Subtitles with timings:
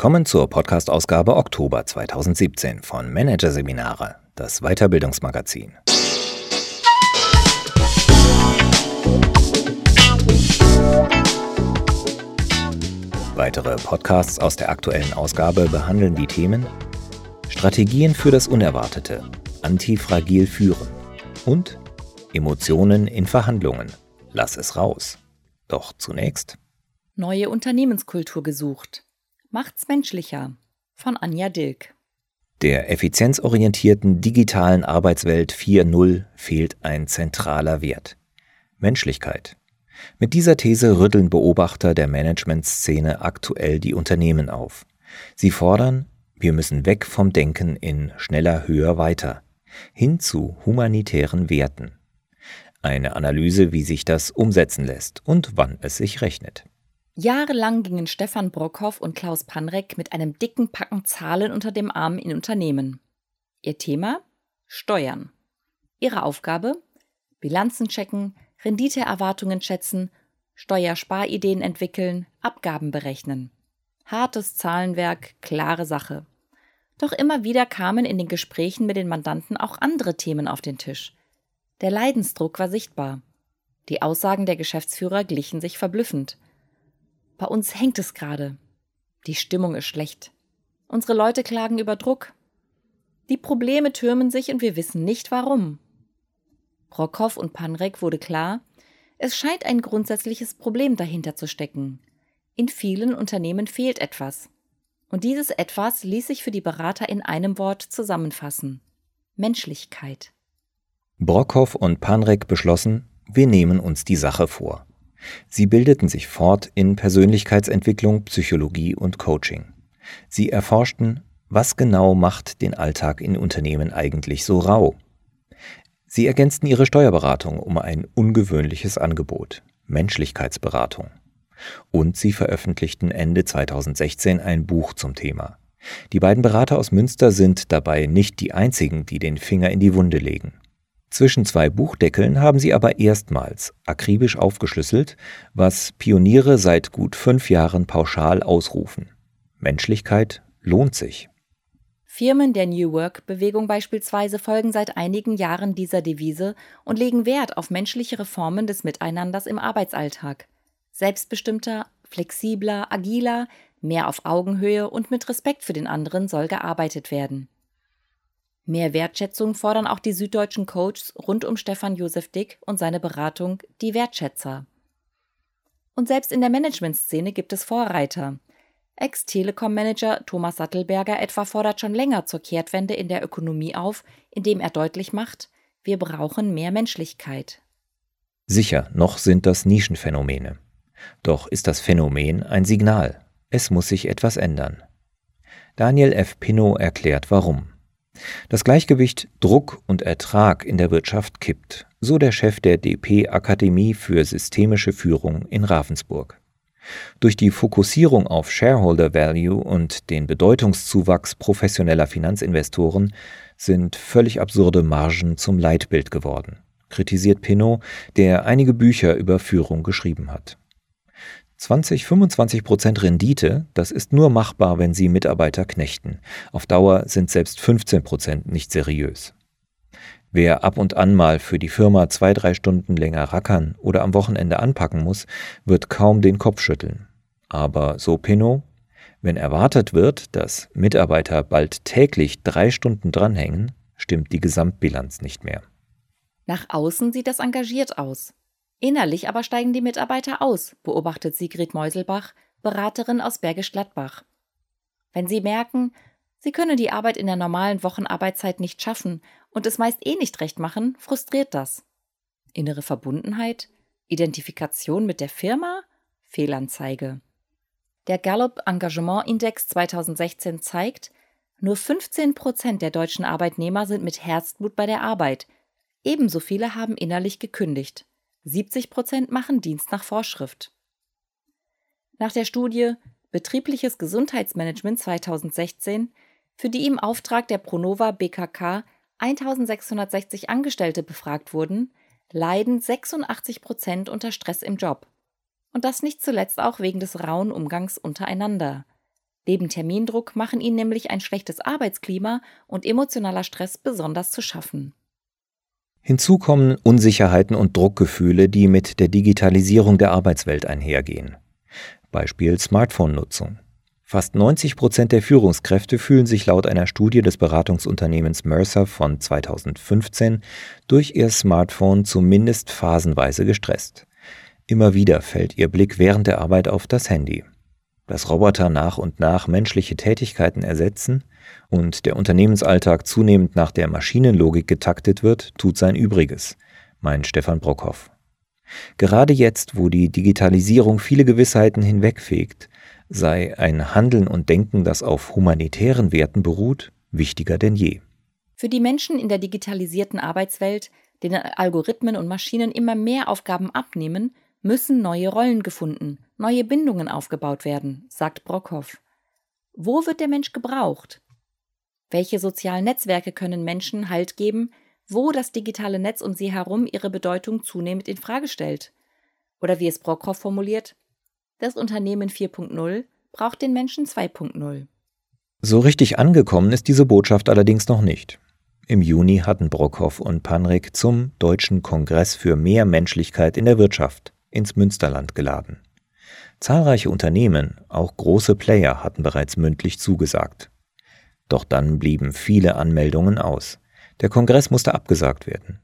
[0.00, 5.74] Willkommen zur Podcast-Ausgabe Oktober 2017 von Managerseminare, das Weiterbildungsmagazin.
[13.34, 16.66] Weitere Podcasts aus der aktuellen Ausgabe behandeln die Themen
[17.50, 19.22] Strategien für das Unerwartete,
[19.60, 20.88] Antifragil führen
[21.44, 21.78] und
[22.32, 23.92] Emotionen in Verhandlungen.
[24.32, 25.18] Lass es raus.
[25.68, 26.56] Doch zunächst
[27.16, 29.04] Neue Unternehmenskultur gesucht.
[29.52, 30.52] Macht's menschlicher.
[30.94, 31.92] Von Anja Dilk.
[32.62, 38.16] Der effizienzorientierten digitalen Arbeitswelt 4.0 fehlt ein zentraler Wert.
[38.78, 39.56] Menschlichkeit.
[40.20, 44.86] Mit dieser These rütteln Beobachter der Managementszene aktuell die Unternehmen auf.
[45.34, 49.42] Sie fordern, wir müssen weg vom Denken in schneller, höher, weiter,
[49.92, 51.90] hin zu humanitären Werten.
[52.82, 56.69] Eine Analyse, wie sich das umsetzen lässt und wann es sich rechnet.
[57.22, 62.16] Jahrelang gingen Stefan Brockhoff und Klaus Panrek mit einem dicken Packen Zahlen unter dem Arm
[62.16, 62.98] in Unternehmen.
[63.60, 64.22] Ihr Thema?
[64.66, 65.30] Steuern.
[65.98, 66.80] Ihre Aufgabe?
[67.38, 70.10] Bilanzen checken, Renditeerwartungen schätzen,
[70.54, 73.50] Steuersparideen entwickeln, Abgaben berechnen.
[74.06, 76.24] Hartes Zahlenwerk, klare Sache.
[76.96, 80.78] Doch immer wieder kamen in den Gesprächen mit den Mandanten auch andere Themen auf den
[80.78, 81.14] Tisch.
[81.82, 83.20] Der Leidensdruck war sichtbar.
[83.90, 86.38] Die Aussagen der Geschäftsführer glichen sich verblüffend.
[87.40, 88.58] Bei uns hängt es gerade.
[89.26, 90.30] Die Stimmung ist schlecht.
[90.88, 92.34] Unsere Leute klagen über Druck.
[93.30, 95.78] Die Probleme türmen sich und wir wissen nicht warum.
[96.90, 98.60] Brockhoff und Panrek wurde klar,
[99.16, 101.98] es scheint ein grundsätzliches Problem dahinter zu stecken.
[102.56, 104.50] In vielen Unternehmen fehlt etwas.
[105.08, 108.82] Und dieses etwas ließ sich für die Berater in einem Wort zusammenfassen.
[109.36, 110.34] Menschlichkeit.
[111.18, 114.84] Brockhoff und Panrek beschlossen, wir nehmen uns die Sache vor.
[115.48, 119.72] Sie bildeten sich fort in Persönlichkeitsentwicklung, Psychologie und Coaching.
[120.28, 124.94] Sie erforschten, was genau macht den Alltag in Unternehmen eigentlich so rau?
[126.06, 131.10] Sie ergänzten ihre Steuerberatung um ein ungewöhnliches Angebot, Menschlichkeitsberatung.
[131.90, 135.58] Und sie veröffentlichten Ende 2016 ein Buch zum Thema.
[136.12, 139.94] Die beiden Berater aus Münster sind dabei nicht die einzigen, die den Finger in die
[139.94, 140.54] Wunde legen.
[141.10, 145.16] Zwischen zwei Buchdeckeln haben sie aber erstmals akribisch aufgeschlüsselt,
[145.54, 149.10] was Pioniere seit gut fünf Jahren pauschal ausrufen.
[149.58, 151.28] Menschlichkeit lohnt sich.
[152.04, 156.54] Firmen der New Work-Bewegung beispielsweise folgen seit einigen Jahren dieser Devise
[156.84, 160.46] und legen Wert auf menschlichere Formen des Miteinanders im Arbeitsalltag.
[160.90, 163.48] Selbstbestimmter, flexibler, agiler,
[163.80, 167.48] mehr auf Augenhöhe und mit Respekt für den anderen soll gearbeitet werden.
[168.70, 173.60] Mehr Wertschätzung fordern auch die süddeutschen Coaches rund um Stefan Josef Dick und seine Beratung
[173.82, 174.64] Die Wertschätzer.
[175.96, 178.38] Und selbst in der Managementszene gibt es Vorreiter.
[178.94, 184.70] Ex-Telekom-Manager Thomas Sattelberger etwa fordert schon länger zur Kehrtwende in der Ökonomie auf, indem er
[184.70, 185.50] deutlich macht,
[185.82, 187.62] wir brauchen mehr Menschlichkeit.
[188.46, 190.60] Sicher, noch sind das Nischenphänomene.
[191.24, 193.26] Doch ist das Phänomen ein Signal.
[193.48, 194.80] Es muss sich etwas ändern.
[195.74, 196.38] Daniel F.
[196.38, 197.69] Pinot erklärt warum.
[198.48, 203.94] Das Gleichgewicht Druck und Ertrag in der Wirtschaft kippt, so der Chef der DP Akademie
[203.94, 206.40] für systemische Führung in Ravensburg.
[207.20, 213.14] Durch die Fokussierung auf Shareholder Value und den Bedeutungszuwachs professioneller Finanzinvestoren
[213.56, 217.82] sind völlig absurde Margen zum Leitbild geworden, kritisiert Pinot,
[218.16, 220.58] der einige Bücher über Führung geschrieben hat.
[221.60, 226.18] 20, 25 Prozent Rendite, das ist nur machbar, wenn Sie Mitarbeiter knechten.
[226.52, 229.34] Auf Dauer sind selbst 15 Prozent nicht seriös.
[230.32, 234.14] Wer ab und an mal für die Firma zwei, drei Stunden länger rackern oder am
[234.14, 235.26] Wochenende anpacken muss,
[235.66, 237.08] wird kaum den Kopf schütteln.
[237.50, 238.62] Aber so Pinot,
[239.20, 245.60] wenn erwartet wird, dass Mitarbeiter bald täglich drei Stunden dranhängen, stimmt die Gesamtbilanz nicht mehr.
[246.46, 248.32] Nach außen sieht das engagiert aus.
[248.80, 254.24] Innerlich aber steigen die Mitarbeiter aus, beobachtet Sigrid Meuselbach, Beraterin aus Bergisch Gladbach.
[255.12, 255.92] Wenn sie merken,
[256.38, 260.40] sie können die Arbeit in der normalen Wochenarbeitszeit nicht schaffen und es meist eh nicht
[260.40, 261.84] recht machen, frustriert das.
[262.54, 263.68] Innere Verbundenheit,
[264.08, 265.82] Identifikation mit der Firma,
[266.24, 267.20] Fehlanzeige.
[268.06, 271.12] Der Gallup Engagement Index 2016 zeigt,
[271.60, 275.46] nur 15 Prozent der deutschen Arbeitnehmer sind mit Herzblut bei der Arbeit.
[276.02, 278.06] Ebenso viele haben innerlich gekündigt.
[278.44, 280.72] 70 Prozent machen Dienst nach Vorschrift.
[282.18, 282.94] Nach der Studie
[283.30, 286.12] Betriebliches Gesundheitsmanagement 2016,
[286.56, 288.84] für die im Auftrag der Pronova BKK
[289.18, 291.92] 1660 Angestellte befragt wurden,
[292.32, 295.06] leiden 86 Prozent unter Stress im Job.
[295.72, 298.84] Und das nicht zuletzt auch wegen des rauen Umgangs untereinander.
[299.46, 304.94] Neben Termindruck machen ihnen nämlich ein schlechtes Arbeitsklima und emotionaler Stress besonders zu schaffen.
[306.02, 311.36] Hinzu kommen Unsicherheiten und Druckgefühle, die mit der Digitalisierung der Arbeitswelt einhergehen.
[312.10, 313.58] Beispiel Smartphone-Nutzung.
[314.02, 320.40] Fast 90 Prozent der Führungskräfte fühlen sich laut einer Studie des Beratungsunternehmens Mercer von 2015
[320.88, 324.08] durch ihr Smartphone zumindest phasenweise gestresst.
[324.66, 327.44] Immer wieder fällt ihr Blick während der Arbeit auf das Handy.
[328.10, 331.22] Dass Roboter nach und nach menschliche Tätigkeiten ersetzen
[331.68, 336.56] und der Unternehmensalltag zunehmend nach der Maschinenlogik getaktet wird, tut sein Übriges,
[337.00, 338.10] meint Stefan Brockhoff.
[338.98, 342.68] Gerade jetzt, wo die Digitalisierung viele Gewissheiten hinwegfegt,
[343.08, 348.00] sei ein Handeln und Denken, das auf humanitären Werten beruht, wichtiger denn je.
[348.56, 350.90] Für die Menschen in der digitalisierten Arbeitswelt,
[351.22, 357.64] denen Algorithmen und Maschinen immer mehr Aufgaben abnehmen, müssen neue Rollen gefunden, neue Bindungen aufgebaut
[357.64, 359.00] werden, sagt Brockhoff.
[359.74, 361.22] Wo wird der Mensch gebraucht?
[362.10, 364.72] Welche sozialen Netzwerke können Menschen Halt geben,
[365.08, 368.92] wo das digitale Netz um sie herum ihre Bedeutung zunehmend in Frage stellt?
[369.60, 370.96] Oder wie es Brockhoff formuliert,
[371.58, 374.86] das Unternehmen 4.0 braucht den Menschen 2.0.
[375.62, 378.38] So richtig angekommen ist diese Botschaft allerdings noch nicht.
[378.86, 384.32] Im Juni hatten Brockhoff und Panrik zum Deutschen Kongress für mehr Menschlichkeit in der Wirtschaft
[384.50, 385.78] ins Münsterland geladen.
[386.60, 390.70] Zahlreiche Unternehmen, auch große Player, hatten bereits mündlich zugesagt.
[391.48, 393.78] Doch dann blieben viele Anmeldungen aus.
[394.20, 395.80] Der Kongress musste abgesagt werden.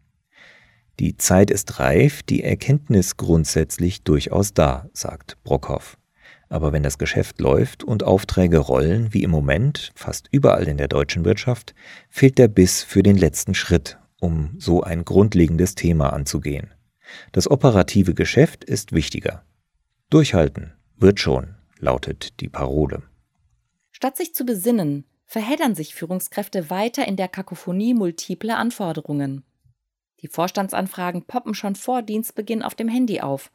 [1.00, 5.98] Die Zeit ist reif, die Erkenntnis grundsätzlich durchaus da, sagt Brockhoff.
[6.48, 10.88] Aber wenn das Geschäft läuft und Aufträge rollen, wie im Moment, fast überall in der
[10.88, 11.74] deutschen Wirtschaft,
[12.08, 16.72] fehlt der Biss für den letzten Schritt, um so ein grundlegendes Thema anzugehen.
[17.32, 19.44] Das operative Geschäft ist wichtiger.
[20.10, 23.02] Durchhalten wird schon, lautet die Parole.
[23.92, 29.42] Statt sich zu besinnen, verheddern sich Führungskräfte weiter in der Kakophonie multipler Anforderungen.
[30.20, 33.50] Die Vorstandsanfragen poppen schon vor Dienstbeginn auf dem Handy auf.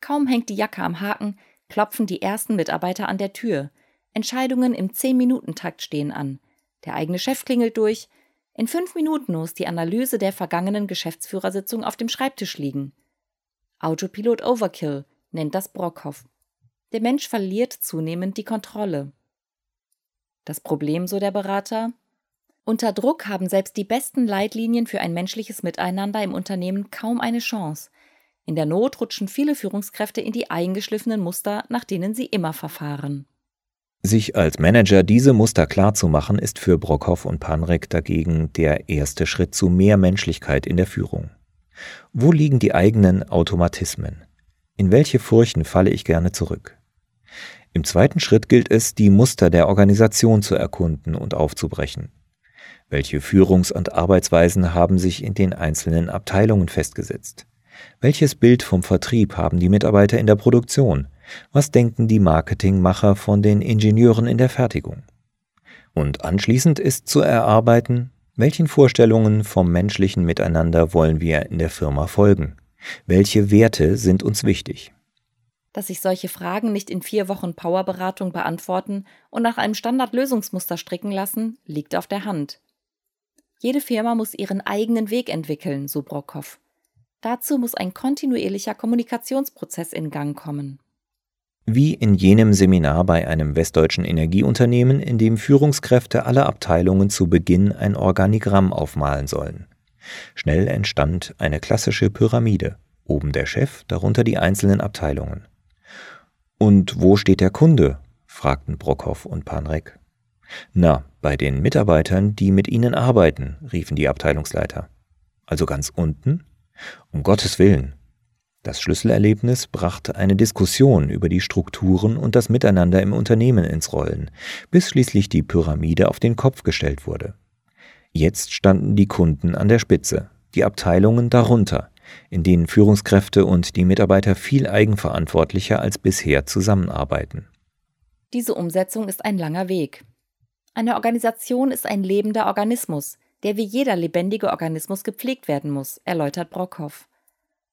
[0.00, 1.38] Kaum hängt die Jacke am Haken,
[1.68, 3.70] klopfen die ersten Mitarbeiter an der Tür.
[4.12, 6.38] Entscheidungen im 10-Minuten-Takt stehen an.
[6.84, 8.08] Der eigene Chef klingelt durch.
[8.54, 12.92] In fünf Minuten muss die Analyse der vergangenen Geschäftsführersitzung auf dem Schreibtisch liegen.
[13.78, 16.24] Autopilot Overkill nennt das Brockhoff.
[16.92, 19.12] Der Mensch verliert zunehmend die Kontrolle.
[20.44, 21.92] Das Problem, so der Berater,
[22.64, 27.40] unter Druck haben selbst die besten Leitlinien für ein menschliches Miteinander im Unternehmen kaum eine
[27.40, 27.90] Chance.
[28.44, 33.26] In der Not rutschen viele Führungskräfte in die eingeschliffenen Muster, nach denen sie immer verfahren.
[34.04, 39.54] Sich als Manager diese Muster klarzumachen, ist für Brockhoff und Panrek dagegen der erste Schritt
[39.54, 41.30] zu mehr Menschlichkeit in der Führung.
[42.12, 44.24] Wo liegen die eigenen Automatismen?
[44.76, 46.76] In welche Furchen falle ich gerne zurück?
[47.72, 52.10] Im zweiten Schritt gilt es, die Muster der Organisation zu erkunden und aufzubrechen.
[52.90, 57.46] Welche Führungs- und Arbeitsweisen haben sich in den einzelnen Abteilungen festgesetzt?
[58.00, 61.06] Welches Bild vom Vertrieb haben die Mitarbeiter in der Produktion?
[61.52, 65.02] Was denken die Marketingmacher von den Ingenieuren in der Fertigung?
[65.94, 72.06] Und anschließend ist zu erarbeiten, welchen Vorstellungen vom menschlichen Miteinander wollen wir in der Firma
[72.06, 72.56] folgen?
[73.06, 74.92] Welche Werte sind uns wichtig?
[75.72, 81.12] Dass sich solche Fragen nicht in vier Wochen Powerberatung beantworten und nach einem Standardlösungsmuster stricken
[81.12, 82.60] lassen, liegt auf der Hand.
[83.60, 86.58] Jede Firma muss ihren eigenen Weg entwickeln, so Brockhoff.
[87.20, 90.80] Dazu muss ein kontinuierlicher Kommunikationsprozess in Gang kommen.
[91.74, 97.72] Wie in jenem Seminar bei einem westdeutschen Energieunternehmen, in dem Führungskräfte aller Abteilungen zu Beginn
[97.72, 99.66] ein Organigramm aufmalen sollen.
[100.34, 105.46] Schnell entstand eine klassische Pyramide, oben der Chef, darunter die einzelnen Abteilungen.
[106.58, 108.00] Und wo steht der Kunde?
[108.26, 109.98] fragten Brockhoff und Panrek.
[110.74, 114.90] Na, bei den Mitarbeitern, die mit Ihnen arbeiten, riefen die Abteilungsleiter.
[115.46, 116.44] Also ganz unten?
[117.12, 117.94] Um Gottes Willen.
[118.62, 124.30] Das Schlüsselerlebnis brachte eine Diskussion über die Strukturen und das Miteinander im Unternehmen ins Rollen,
[124.70, 127.34] bis schließlich die Pyramide auf den Kopf gestellt wurde.
[128.12, 131.90] Jetzt standen die Kunden an der Spitze, die Abteilungen darunter,
[132.30, 137.48] in denen Führungskräfte und die Mitarbeiter viel eigenverantwortlicher als bisher zusammenarbeiten.
[138.32, 140.04] Diese Umsetzung ist ein langer Weg.
[140.74, 146.50] Eine Organisation ist ein lebender Organismus, der wie jeder lebendige Organismus gepflegt werden muss, erläutert
[146.50, 147.08] Brockhoff.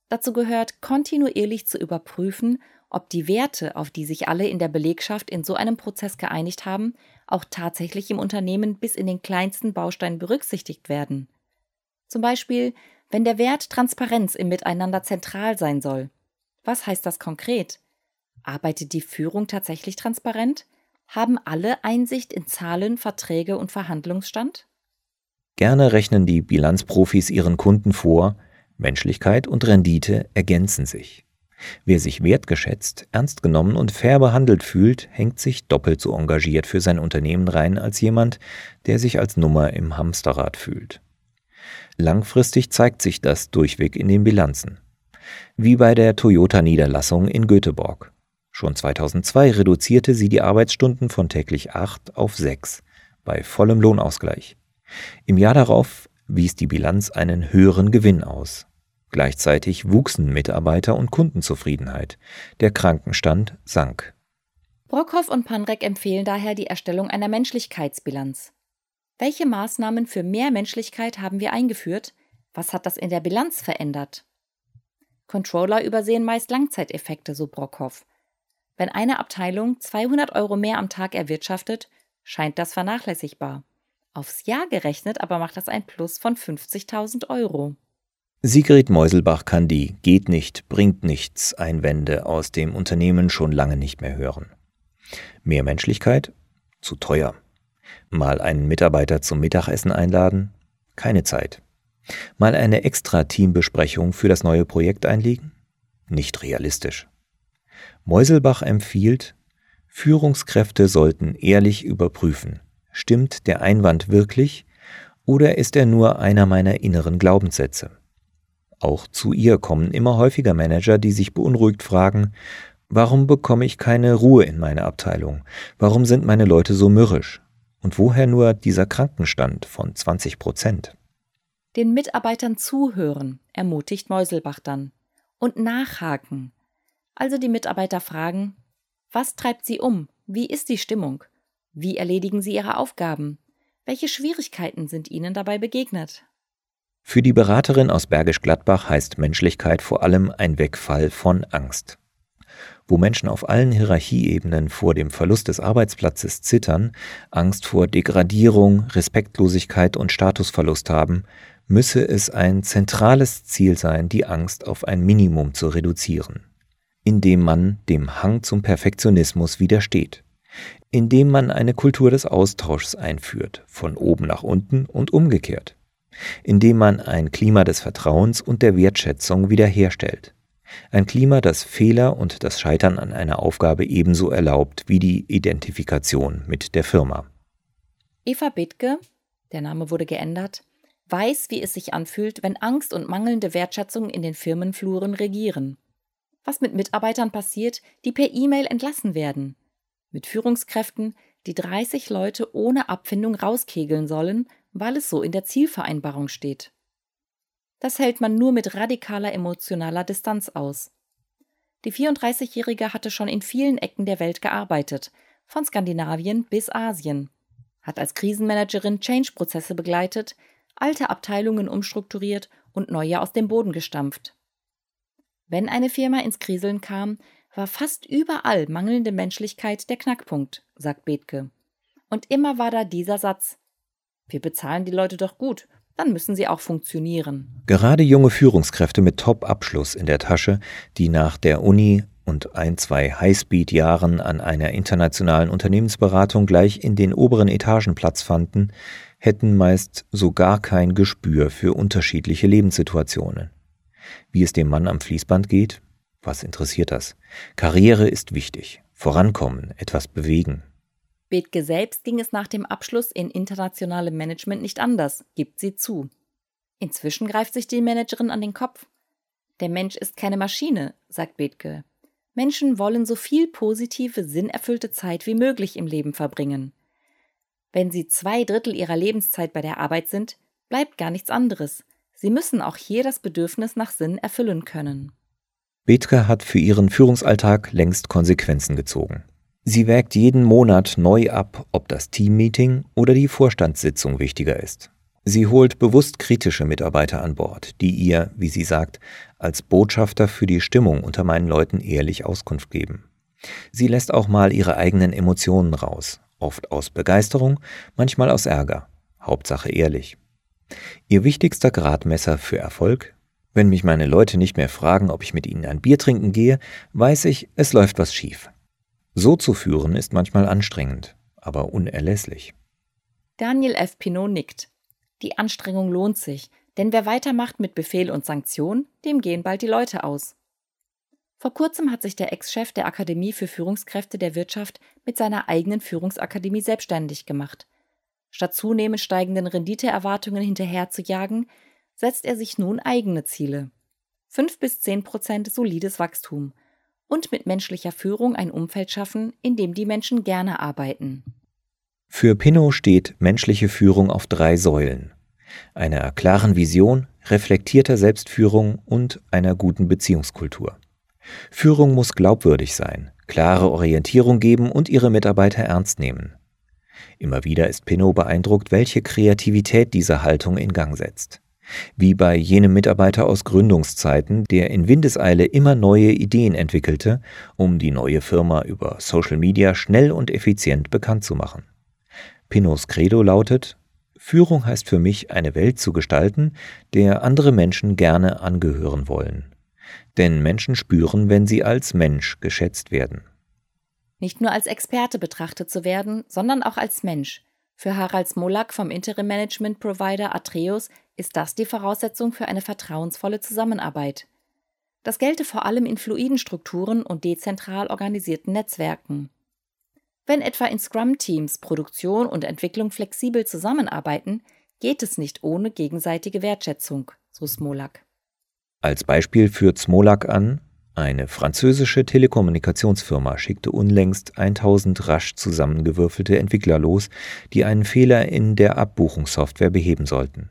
[0.09, 5.29] Dazu gehört, kontinuierlich zu überprüfen, ob die Werte, auf die sich alle in der Belegschaft
[5.29, 6.95] in so einem Prozess geeinigt haben,
[7.27, 11.27] auch tatsächlich im Unternehmen bis in den kleinsten Baustein berücksichtigt werden.
[12.07, 12.73] Zum Beispiel,
[13.11, 16.09] wenn der Wert Transparenz im Miteinander zentral sein soll.
[16.63, 17.79] Was heißt das konkret?
[18.43, 20.65] Arbeitet die Führung tatsächlich transparent?
[21.07, 24.67] Haben alle Einsicht in Zahlen, Verträge und Verhandlungsstand?
[25.55, 28.35] Gerne rechnen die Bilanzprofis ihren Kunden vor,
[28.79, 31.25] Menschlichkeit und Rendite ergänzen sich.
[31.85, 36.79] Wer sich wertgeschätzt, ernst genommen und fair behandelt fühlt, hängt sich doppelt so engagiert für
[36.79, 38.39] sein Unternehmen rein als jemand,
[38.85, 41.01] der sich als Nummer im Hamsterrad fühlt.
[41.97, 44.79] Langfristig zeigt sich das durchweg in den Bilanzen.
[45.57, 48.13] Wie bei der Toyota-Niederlassung in Göteborg.
[48.51, 52.83] Schon 2002 reduzierte sie die Arbeitsstunden von täglich acht auf sechs,
[53.25, 54.55] bei vollem Lohnausgleich.
[55.25, 58.68] Im Jahr darauf wies die Bilanz einen höheren Gewinn aus.
[59.11, 62.17] Gleichzeitig wuchsen Mitarbeiter- und Kundenzufriedenheit.
[62.59, 64.13] Der Krankenstand sank.
[64.87, 68.53] Brockhoff und Panrek empfehlen daher die Erstellung einer Menschlichkeitsbilanz.
[69.17, 72.13] Welche Maßnahmen für mehr Menschlichkeit haben wir eingeführt?
[72.53, 74.25] Was hat das in der Bilanz verändert?
[75.27, 78.05] Controller übersehen meist Langzeiteffekte, so Brockhoff.
[78.77, 81.89] Wenn eine Abteilung 200 Euro mehr am Tag erwirtschaftet,
[82.23, 83.63] scheint das vernachlässigbar.
[84.13, 87.75] Aufs Jahr gerechnet aber macht das ein Plus von 50.000 Euro.
[88.41, 93.99] Sigrid Meuselbach kann die Geht nicht, bringt nichts Einwände aus dem Unternehmen schon lange nicht
[93.99, 94.45] mehr hören.
[95.43, 96.31] Mehr Menschlichkeit?
[96.79, 97.35] Zu teuer.
[98.09, 100.53] Mal einen Mitarbeiter zum Mittagessen einladen?
[100.95, 101.61] Keine Zeit.
[102.37, 105.51] Mal eine extra Teambesprechung für das neue Projekt einlegen?
[106.07, 107.09] Nicht realistisch.
[108.05, 109.35] Meuselbach empfiehlt,
[109.85, 112.61] Führungskräfte sollten ehrlich überprüfen,
[112.93, 114.65] stimmt der Einwand wirklich
[115.25, 117.98] oder ist er nur einer meiner inneren Glaubenssätze?
[118.79, 122.33] Auch zu ihr kommen immer häufiger Manager, die sich beunruhigt fragen,
[122.87, 125.43] warum bekomme ich keine Ruhe in meiner Abteilung?
[125.77, 127.41] Warum sind meine Leute so mürrisch?
[127.81, 130.97] Und woher nur dieser Krankenstand von 20 Prozent?
[131.75, 134.91] Den Mitarbeitern zuhören, ermutigt Meuselbach dann.
[135.37, 136.51] Und nachhaken.
[137.15, 138.55] Also die Mitarbeiter fragen,
[139.11, 140.07] was treibt sie um?
[140.25, 141.23] Wie ist die Stimmung?
[141.73, 143.37] Wie erledigen sie ihre Aufgaben?
[143.85, 146.23] Welche Schwierigkeiten sind ihnen dabei begegnet?
[147.11, 151.97] Für die Beraterin aus Bergisch Gladbach heißt Menschlichkeit vor allem ein Wegfall von Angst.
[152.87, 156.91] Wo Menschen auf allen Hierarchieebenen vor dem Verlust des Arbeitsplatzes zittern,
[157.31, 161.23] Angst vor Degradierung, Respektlosigkeit und Statusverlust haben,
[161.65, 166.43] müsse es ein zentrales Ziel sein, die Angst auf ein Minimum zu reduzieren,
[167.03, 170.23] indem man dem Hang zum Perfektionismus widersteht,
[170.91, 175.75] indem man eine Kultur des Austauschs einführt, von oben nach unten und umgekehrt
[176.43, 180.33] indem man ein Klima des Vertrauens und der Wertschätzung wiederherstellt.
[180.91, 186.43] Ein Klima, das Fehler und das Scheitern an einer Aufgabe ebenso erlaubt wie die Identifikation
[186.47, 187.25] mit der Firma.
[188.25, 188.99] Eva Bittke,
[189.51, 190.61] der Name wurde geändert,
[191.07, 195.77] weiß, wie es sich anfühlt, wenn Angst und mangelnde Wertschätzung in den Firmenfluren regieren.
[196.43, 199.55] Was mit Mitarbeitern passiert, die per E-Mail entlassen werden.
[200.11, 206.27] Mit Führungskräften, die 30 Leute ohne Abfindung rauskegeln sollen, weil es so in der Zielvereinbarung
[206.27, 206.71] steht.
[207.79, 210.91] Das hält man nur mit radikaler emotionaler Distanz aus.
[211.85, 215.11] Die 34-Jährige hatte schon in vielen Ecken der Welt gearbeitet,
[215.45, 217.29] von Skandinavien bis Asien,
[217.81, 220.35] hat als Krisenmanagerin Change-Prozesse begleitet,
[220.75, 224.35] alte Abteilungen umstrukturiert und neue aus dem Boden gestampft.
[225.47, 227.17] Wenn eine Firma ins Kriseln kam,
[227.55, 231.49] war fast überall mangelnde Menschlichkeit der Knackpunkt, sagt Bethke.
[232.09, 233.58] Und immer war da dieser Satz:
[234.29, 235.67] wir bezahlen die Leute doch gut,
[235.97, 237.61] dann müssen sie auch funktionieren.
[237.65, 240.59] Gerade junge Führungskräfte mit Top-Abschluss in der Tasche,
[240.97, 247.13] die nach der Uni und ein, zwei Highspeed-Jahren an einer internationalen Unternehmensberatung gleich in den
[247.13, 248.71] oberen Etagen Platz fanden,
[249.17, 253.49] hätten meist so gar kein Gespür für unterschiedliche Lebenssituationen.
[254.31, 255.81] Wie es dem Mann am Fließband geht?
[256.21, 257.15] Was interessiert das?
[257.55, 258.81] Karriere ist wichtig.
[258.93, 260.63] Vorankommen, etwas bewegen.
[261.29, 266.09] Bethke selbst ging es nach dem Abschluss in internationalem Management nicht anders, gibt sie zu.
[266.79, 268.87] Inzwischen greift sich die Managerin an den Kopf.
[269.59, 271.83] Der Mensch ist keine Maschine, sagt Bethke.
[272.33, 276.71] Menschen wollen so viel positive, sinnerfüllte Zeit wie möglich im Leben verbringen.
[277.73, 280.37] Wenn sie zwei Drittel ihrer Lebenszeit bei der Arbeit sind,
[280.69, 281.83] bleibt gar nichts anderes.
[282.15, 285.11] Sie müssen auch hier das Bedürfnis nach Sinn erfüllen können.
[285.85, 289.23] Bethke hat für ihren Führungsalltag längst Konsequenzen gezogen.
[289.63, 294.91] Sie wägt jeden Monat neu ab, ob das Teammeeting oder die Vorstandssitzung wichtiger ist.
[295.25, 298.99] Sie holt bewusst kritische Mitarbeiter an Bord, die ihr, wie sie sagt,
[299.37, 303.03] als Botschafter für die Stimmung unter meinen Leuten ehrlich Auskunft geben.
[303.71, 307.59] Sie lässt auch mal ihre eigenen Emotionen raus, oft aus Begeisterung,
[307.95, 308.89] manchmal aus Ärger,
[309.21, 310.17] Hauptsache ehrlich.
[311.07, 313.15] Ihr wichtigster Gradmesser für Erfolg?
[313.53, 316.59] Wenn mich meine Leute nicht mehr fragen, ob ich mit ihnen ein Bier trinken gehe,
[316.93, 318.49] weiß ich, es läuft was schief.
[319.13, 322.53] So zu führen ist manchmal anstrengend, aber unerlässlich.
[323.37, 323.97] Daniel F.
[323.97, 324.69] Pinot nickt.
[325.21, 329.67] Die Anstrengung lohnt sich, denn wer weitermacht mit Befehl und Sanktion, dem gehen bald die
[329.67, 330.35] Leute aus.
[331.37, 335.79] Vor kurzem hat sich der Ex-Chef der Akademie für Führungskräfte der Wirtschaft mit seiner eigenen
[335.79, 337.65] Führungsakademie selbstständig gemacht.
[338.29, 341.49] Statt zunehmend steigenden Renditeerwartungen hinterherzujagen,
[341.95, 343.71] setzt er sich nun eigene Ziele.
[344.27, 346.53] 5 bis 10 Prozent solides Wachstum
[347.09, 351.23] und mit menschlicher Führung ein Umfeld schaffen, in dem die Menschen gerne arbeiten.
[352.07, 355.11] Für Pinot steht menschliche Führung auf drei Säulen.
[355.73, 360.77] Einer klaren Vision, reflektierter Selbstführung und einer guten Beziehungskultur.
[361.51, 366.33] Führung muss glaubwürdig sein, klare Orientierung geben und ihre Mitarbeiter ernst nehmen.
[367.17, 371.41] Immer wieder ist Pinot beeindruckt, welche Kreativität diese Haltung in Gang setzt.
[371.95, 377.21] Wie bei jenem Mitarbeiter aus Gründungszeiten, der in Windeseile immer neue Ideen entwickelte,
[377.55, 381.63] um die neue Firma über Social Media schnell und effizient bekannt zu machen.
[382.49, 383.77] Pinots Credo lautet,
[384.17, 386.53] Führung heißt für mich, eine Welt zu gestalten,
[386.93, 389.55] der andere Menschen gerne angehören wollen.
[390.17, 393.21] Denn Menschen spüren, wenn sie als Mensch geschätzt werden.
[394.19, 397.45] Nicht nur als Experte betrachtet zu werden, sondern auch als Mensch.
[397.75, 403.41] Für Harald Smolak vom Interim Management Provider Atreus ist das die Voraussetzung für eine vertrauensvolle
[403.41, 404.27] Zusammenarbeit.
[405.03, 409.29] Das gelte vor allem in fluiden Strukturen und dezentral organisierten Netzwerken.
[410.25, 414.43] Wenn etwa in Scrum-Teams Produktion und Entwicklung flexibel zusammenarbeiten,
[414.79, 418.05] geht es nicht ohne gegenseitige Wertschätzung, so Smolak.
[418.81, 420.61] Als Beispiel führt Smolak an,
[420.95, 427.09] eine französische Telekommunikationsfirma schickte unlängst 1000 rasch zusammengewürfelte Entwickler los,
[427.53, 430.49] die einen Fehler in der Abbuchungssoftware beheben sollten.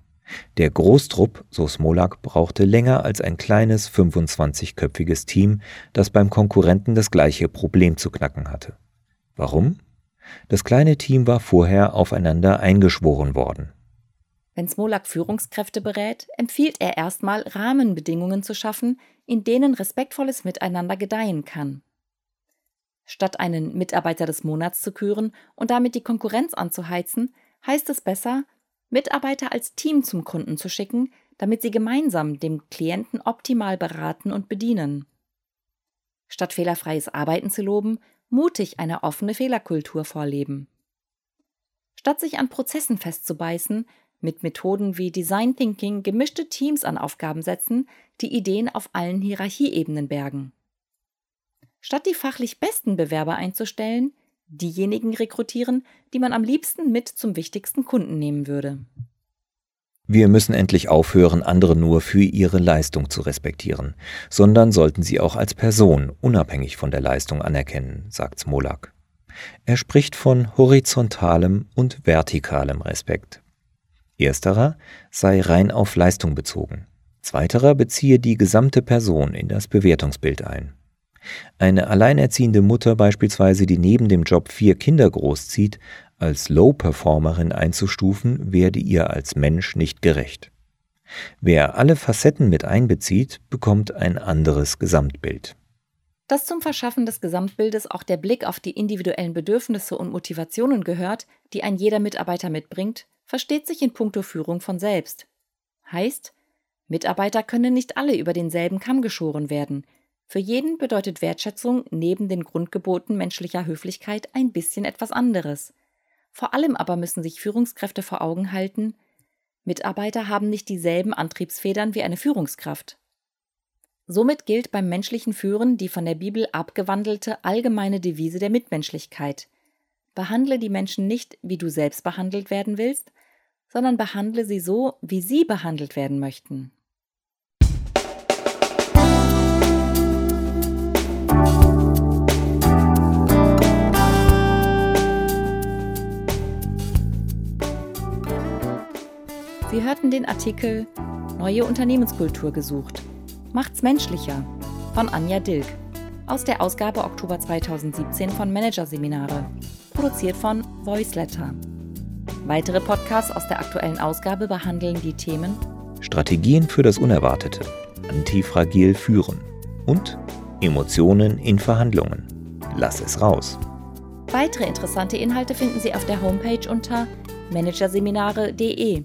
[0.56, 5.60] Der Großtrupp, so Smolak, brauchte länger als ein kleines 25-köpfiges Team,
[5.93, 8.76] das beim Konkurrenten das gleiche Problem zu knacken hatte.
[9.36, 9.78] Warum?
[10.49, 13.73] Das kleine Team war vorher aufeinander eingeschworen worden.
[14.54, 21.45] Wenn Smolak Führungskräfte berät, empfiehlt er erstmal Rahmenbedingungen zu schaffen, in denen respektvolles Miteinander gedeihen
[21.45, 21.82] kann.
[23.04, 27.32] Statt einen Mitarbeiter des Monats zu küren und damit die Konkurrenz anzuheizen,
[27.67, 28.45] heißt es besser,
[28.91, 34.49] Mitarbeiter als Team zum Kunden zu schicken, damit sie gemeinsam dem Klienten optimal beraten und
[34.49, 35.07] bedienen.
[36.29, 40.69] Statt fehlerfreies Arbeiten zu loben, mutig eine offene Fehlerkultur vorleben.
[41.97, 43.87] Statt sich an Prozessen festzubeißen,
[44.21, 47.89] mit Methoden wie Design Thinking gemischte Teams an Aufgaben setzen,
[48.21, 50.53] die Ideen auf allen Hierarchieebenen bergen.
[51.81, 54.13] Statt die fachlich besten Bewerber einzustellen,
[54.49, 58.78] diejenigen rekrutieren, die man am liebsten mit zum wichtigsten Kunden nehmen würde.
[60.11, 63.95] Wir müssen endlich aufhören, andere nur für ihre Leistung zu respektieren,
[64.30, 68.95] sondern sollten sie auch als Person unabhängig von der Leistung anerkennen, sagt Smolak.
[69.67, 73.43] Er spricht von horizontalem und vertikalem Respekt.
[74.17, 74.78] Ersterer
[75.11, 76.87] sei rein auf Leistung bezogen.
[77.21, 80.73] Zweiterer beziehe die gesamte Person in das Bewertungsbild ein.
[81.58, 85.78] Eine alleinerziehende Mutter beispielsweise, die neben dem Job vier Kinder großzieht,
[86.19, 90.50] als Low-Performerin einzustufen, werde ihr als Mensch nicht gerecht.
[91.41, 95.56] Wer alle Facetten mit einbezieht, bekommt ein anderes Gesamtbild.
[96.26, 101.26] Dass zum Verschaffen des Gesamtbildes auch der Blick auf die individuellen Bedürfnisse und Motivationen gehört,
[101.54, 105.26] die ein jeder Mitarbeiter mitbringt, versteht sich in puncto Führung von selbst.
[105.91, 106.34] Heißt,
[106.86, 109.86] Mitarbeiter können nicht alle über denselben Kamm geschoren werden.
[110.30, 115.73] Für jeden bedeutet Wertschätzung neben den Grundgeboten menschlicher Höflichkeit ein bisschen etwas anderes.
[116.30, 118.95] Vor allem aber müssen sich Führungskräfte vor Augen halten,
[119.64, 122.99] Mitarbeiter haben nicht dieselben Antriebsfedern wie eine Führungskraft.
[124.06, 129.49] Somit gilt beim menschlichen Führen die von der Bibel abgewandelte allgemeine Devise der Mitmenschlichkeit.
[130.14, 133.12] Behandle die Menschen nicht, wie du selbst behandelt werden willst,
[133.69, 136.73] sondern behandle sie so, wie sie behandelt werden möchten.
[149.71, 150.87] Sie hörten den Artikel
[151.39, 153.02] Neue Unternehmenskultur gesucht.
[153.52, 154.43] Macht's menschlicher
[154.95, 155.67] von Anja Dilk
[156.26, 159.45] aus der Ausgabe Oktober 2017 von Managerseminare,
[159.93, 161.52] produziert von Voiceletter.
[162.47, 165.54] Weitere Podcasts aus der aktuellen Ausgabe behandeln die Themen
[166.00, 167.61] Strategien für das Unerwartete,
[168.09, 169.39] antifragil führen
[169.85, 170.17] und
[170.63, 172.26] Emotionen in Verhandlungen.
[172.78, 173.59] Lass es raus.
[174.33, 177.07] Weitere interessante Inhalte finden Sie auf der Homepage unter
[177.52, 179.04] managerseminare.de